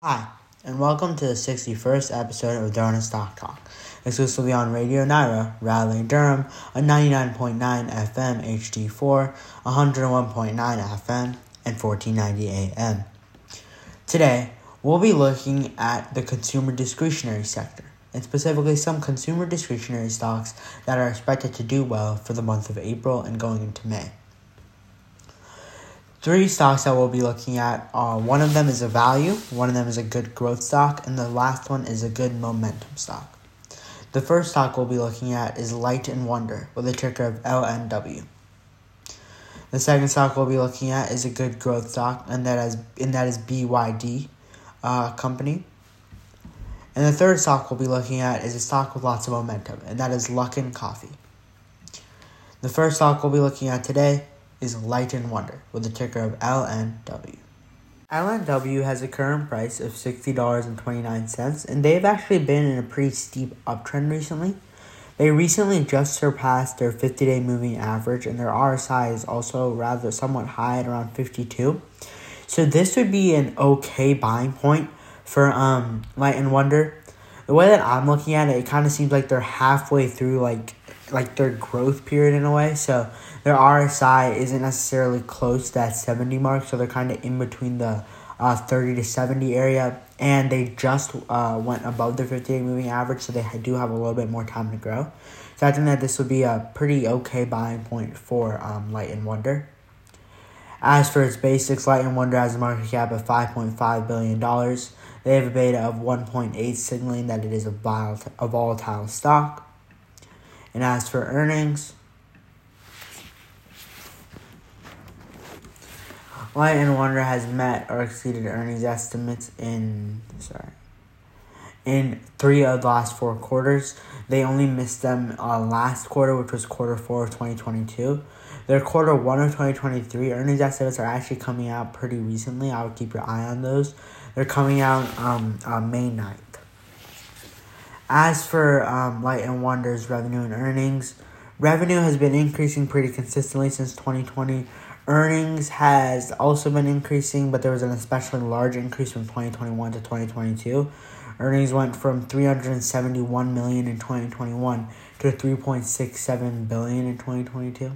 [0.00, 0.28] Hi,
[0.62, 3.60] and welcome to the 61st episode of Drona Stock Talk,
[4.04, 9.34] exclusively on Radio Nyra, Raleigh, Durham, on 99.9 FM HD4,
[9.64, 13.02] 101.9 FM, and 1490 AM.
[14.06, 14.50] Today,
[14.84, 17.82] we'll be looking at the consumer discretionary sector,
[18.14, 20.54] and specifically some consumer discretionary stocks
[20.86, 24.12] that are expected to do well for the month of April and going into May.
[26.20, 29.68] Three stocks that we'll be looking at are one of them is a value, one
[29.68, 32.96] of them is a good growth stock, and the last one is a good momentum
[32.96, 33.38] stock.
[34.10, 37.42] The first stock we'll be looking at is Light and Wonder with a ticker of
[37.44, 38.24] LNW.
[39.70, 42.76] The second stock we'll be looking at is a good growth stock, and that is
[43.00, 44.26] and that is BYD
[44.82, 45.62] uh, company.
[46.96, 49.82] And the third stock we'll be looking at is a stock with lots of momentum,
[49.86, 51.12] and that is Luckin Coffee.
[52.60, 54.24] The first stock we'll be looking at today
[54.60, 57.38] is Light and Wonder with the ticker of LNW.
[58.10, 63.54] LNW has a current price of $60.29 and they've actually been in a pretty steep
[63.66, 64.56] uptrend recently.
[65.18, 70.10] They recently just surpassed their 50 day moving average and their RSI is also rather
[70.10, 71.82] somewhat high at around 52.
[72.46, 74.88] So this would be an okay buying point
[75.24, 76.94] for um Light and Wonder.
[77.46, 80.40] The way that I'm looking at it, it kind of seems like they're halfway through
[80.40, 80.74] like
[81.10, 82.74] like their growth period in a way.
[82.74, 83.10] So
[83.48, 87.78] their RSI isn't necessarily close to that 70 mark, so they're kind of in between
[87.78, 88.04] the
[88.38, 90.02] uh, 30 to 70 area.
[90.18, 93.94] And they just uh, went above 50 day moving average, so they do have a
[93.94, 95.10] little bit more time to grow.
[95.56, 99.08] So I think that this would be a pretty okay buying point for um, Light
[99.08, 99.70] and Wonder.
[100.82, 104.38] As for its basics, Light and Wonder has a market cap of $5.5 billion.
[105.24, 109.74] They have a beta of 1.8, signaling that it is a volatile stock.
[110.74, 111.94] And as for earnings,
[116.54, 120.70] Light and Wonder has met or exceeded earnings estimates in sorry
[121.88, 123.98] in three of the last four quarters.
[124.28, 128.22] They only missed them uh, last quarter, which was quarter four of 2022.
[128.66, 132.70] Their quarter one of 2023 earnings estimates are actually coming out pretty recently.
[132.70, 133.94] I would keep your eye on those.
[134.34, 136.36] They're coming out um, uh, May 9th.
[138.10, 141.14] As for um, Light and Wonder's revenue and earnings,
[141.58, 144.66] revenue has been increasing pretty consistently since 2020.
[145.08, 150.00] Earnings has also been increasing, but there was an especially large increase from 2021 to
[150.00, 150.92] 2022.
[151.40, 154.86] Earnings went from 371 million in 2021
[155.20, 157.92] to 3.67 billion in 2022.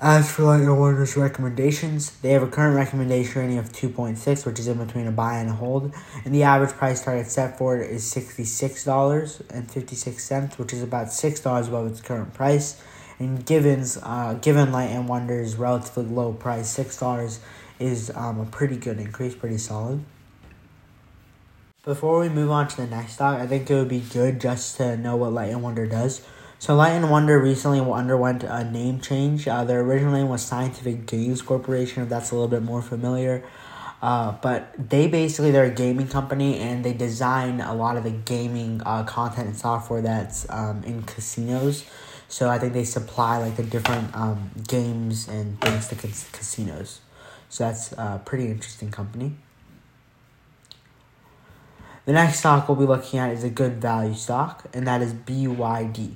[0.00, 4.66] As for Light and recommendations, they have a current recommendation rating of 2.6, which is
[4.66, 5.94] in between a buy and a hold,
[6.24, 11.86] and the average price target set for it is $66.56, which is about $6 above
[11.86, 12.82] its current price.
[13.18, 17.38] And given's, uh, given Light and Wonder's relatively low price, $6
[17.78, 20.04] is um, a pretty good increase, pretty solid.
[21.84, 24.76] Before we move on to the next stock, I think it would be good just
[24.78, 26.26] to know what Light and Wonder does.
[26.58, 29.46] So Light and Wonder recently underwent a name change.
[29.46, 33.44] Uh, their original name was Scientific Games Corporation, if that's a little bit more familiar.
[34.02, 38.10] Uh, but they basically they're a gaming company and they design a lot of the
[38.10, 41.84] gaming uh, content and software that's um, in casinos.
[42.28, 47.00] So I think they supply like the different um, games and things to cas- casinos.
[47.48, 49.36] So that's a pretty interesting company.
[52.04, 55.12] The next stock we'll be looking at is a good value stock, and that is
[55.12, 56.14] BYD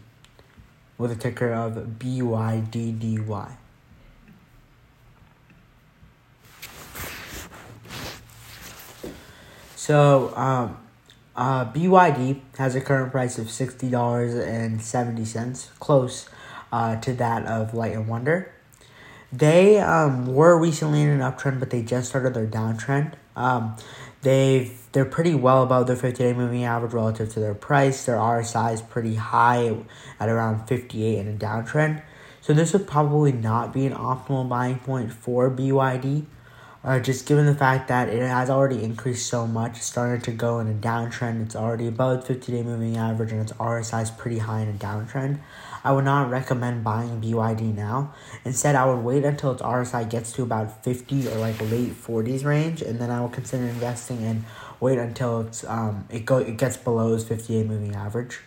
[0.98, 3.56] with a ticker of BYDDY.
[9.74, 10.76] So, um,
[11.36, 16.28] uh, BYD has a current price of $60.70, close
[16.72, 18.52] uh, to that of Light and Wonder.
[19.32, 23.12] They um, were recently in an uptrend, but they just started their downtrend.
[23.36, 23.76] Um,
[24.22, 28.06] they've they're pretty well above their 50 day moving average relative to their price.
[28.06, 29.72] Their RSI is pretty high
[30.18, 32.02] at around 58 in a downtrend.
[32.40, 36.24] So this would probably not be an optimal buying point for BYD.
[36.82, 40.60] Uh, just given the fact that it has already increased so much, started to go
[40.60, 41.42] in a downtrend.
[41.42, 44.72] It's already above 50 day moving average and its RSI is pretty high in a
[44.72, 45.40] downtrend.
[45.84, 48.14] I would not recommend buying BYD now.
[48.46, 52.46] Instead, I would wait until its RSI gets to about 50 or like late 40s
[52.46, 54.44] range, and then I would consider investing and
[54.80, 58.40] wait until it's um it go it gets below its 50 day moving average.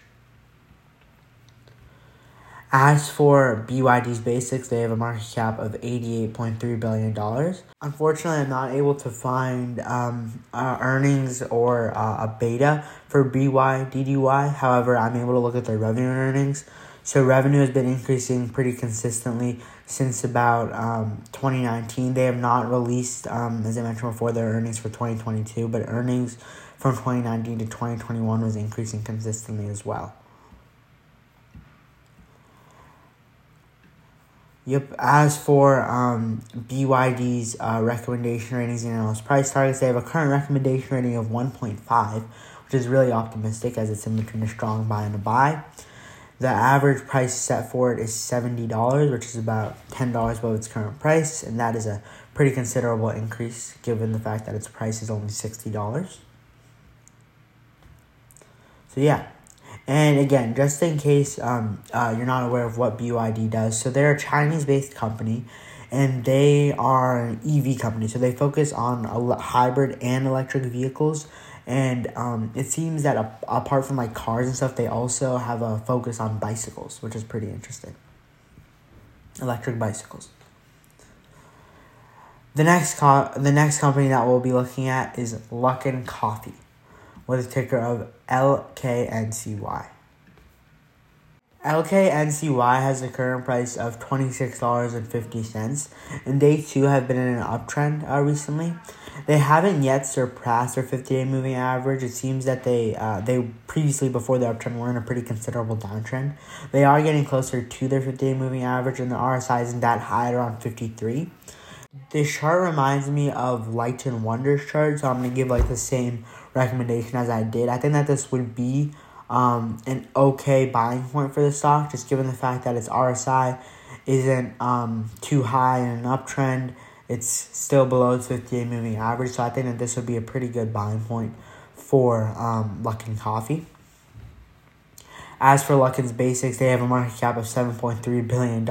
[2.76, 7.56] As for BYD's basics, they have a market cap of $88.3 billion.
[7.84, 14.56] Unfortunately, I'm not able to find um, uh, earnings or uh, a beta for BYDDY.
[14.56, 16.66] However, I'm able to look at their revenue and earnings.
[17.04, 22.16] So revenue has been increasing pretty consistently since about um, 2019.
[22.16, 26.38] They have not released, um, as I mentioned before, their earnings for 2022, but earnings
[26.80, 30.16] from 2019 to 2021 was increasing consistently as well.
[34.66, 34.96] Yep.
[34.98, 40.32] As for um, BYD's uh, recommendation ratings and analyst price targets, they have a current
[40.32, 42.24] recommendation rating of 1.5,
[42.66, 45.64] which is really optimistic as it's in between a strong buy and a buy.
[46.40, 50.98] The average price set for it is $70, which is about $10 above its current
[51.00, 52.02] price, and that is a
[52.34, 56.18] pretty considerable increase given the fact that its price is only $60.
[58.90, 59.28] So, yeah,
[59.88, 63.90] and again, just in case um, uh, you're not aware of what BYD does, so
[63.90, 65.46] they're a Chinese based company
[65.92, 68.08] and they are an EV company.
[68.08, 69.04] So they focus on
[69.40, 71.28] hybrid and electric vehicles.
[71.68, 75.62] And um, it seems that a- apart from like cars and stuff, they also have
[75.62, 77.96] a focus on bicycles, which is pretty interesting.
[79.40, 80.30] Electric bicycles.
[82.56, 86.54] The next co- the next company that we'll be looking at is Luckin Coffee
[87.28, 89.88] with a ticker of LKNCY.
[91.66, 95.90] LKNCY has a current price of $26.50,
[96.26, 98.74] and they too have been in an uptrend uh, recently.
[99.28, 102.04] They haven't yet surpassed their 50 day moving average.
[102.04, 105.78] It seems that they uh, they previously, before the uptrend, were in a pretty considerable
[105.78, 106.36] downtrend.
[106.74, 110.02] They are getting closer to their 50 day moving average, and the RSI isn't that
[110.02, 111.30] high around 53.
[112.12, 115.70] This chart reminds me of Light and Wonders chart, so I'm going to give like
[115.70, 117.70] the same recommendation as I did.
[117.70, 118.92] I think that this would be
[119.30, 123.60] um, an okay buying point for the stock, just given the fact that its RSI
[124.06, 126.74] isn't um, too high in an uptrend.
[127.10, 130.22] It's still below its 58 moving average, so I think that this would be a
[130.22, 131.34] pretty good buying point
[131.76, 133.66] for um, Luckin Coffee.
[135.46, 138.64] As for Luckin's basics, they have a market cap of $7.3 billion.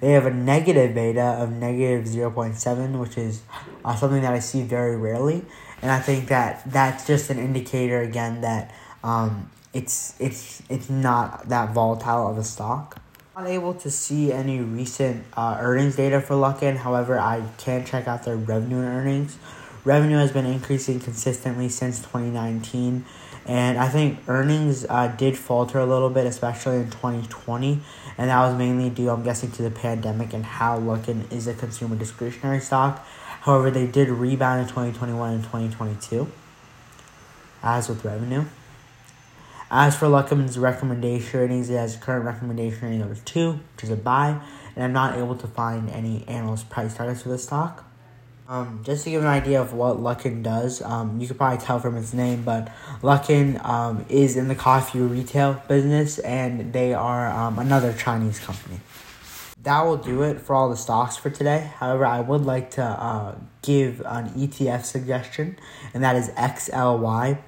[0.00, 3.42] They have a negative beta of negative 0.7, which is
[3.84, 5.44] uh, something that I see very rarely.
[5.82, 11.48] And I think that that's just an indicator, again, that um, it's, it's, it's not
[11.48, 13.00] that volatile of a stock.
[13.36, 16.76] Not able to see any recent uh, earnings data for Luckin.
[16.76, 19.38] However, I can check out their revenue and earnings.
[19.84, 23.04] Revenue has been increasing consistently since 2019
[23.46, 27.80] and I think earnings uh, did falter a little bit, especially in 2020.
[28.18, 31.54] And that was mainly due, I'm guessing, to the pandemic and how Luckin is a
[31.54, 33.04] consumer discretionary stock.
[33.40, 36.30] However, they did rebound in 2021 and 2022,
[37.62, 38.44] as with revenue.
[39.70, 43.90] As for Luckin's recommendation ratings, it has a current recommendation rating of 2, which is
[43.90, 44.40] a buy,
[44.74, 47.84] and I'm not able to find any analyst price targets for the stock.
[48.48, 51.78] Um, just to give an idea of what Luckin does, um, you could probably tell
[51.78, 52.68] from its name, but
[53.00, 58.80] Luckin um, is in the coffee retail business and they are um, another Chinese company.
[59.62, 61.70] That will do it for all the stocks for today.
[61.76, 65.58] However, I would like to uh, give an ETF suggestion,
[65.92, 67.38] and that is XLY.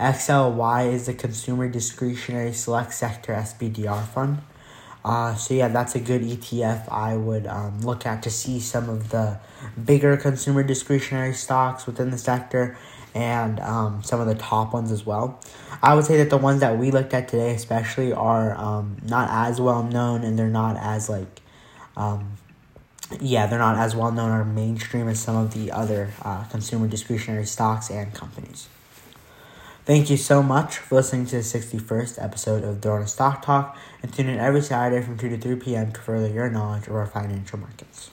[0.00, 4.38] XLY is the Consumer Discretionary Select Sector SPDR Fund.
[5.04, 8.88] Uh, so yeah, that's a good ETF I would um, look at to see some
[8.88, 9.38] of the
[9.82, 12.76] bigger consumer discretionary stocks within the sector
[13.14, 15.40] and um, some of the top ones as well.
[15.82, 19.28] I would say that the ones that we looked at today, especially, are um, not
[19.30, 21.40] as well known and they're not as like,
[21.98, 22.38] um,
[23.20, 26.86] yeah, they're not as well known or mainstream as some of the other uh, consumer
[26.86, 28.68] discretionary stocks and companies.
[29.84, 34.12] Thank you so much for listening to the 61st episode of Drona Stock Talk and
[34.12, 35.92] tune in every Saturday from 2 to 3 p.m.
[35.92, 38.10] to further your knowledge of our financial markets.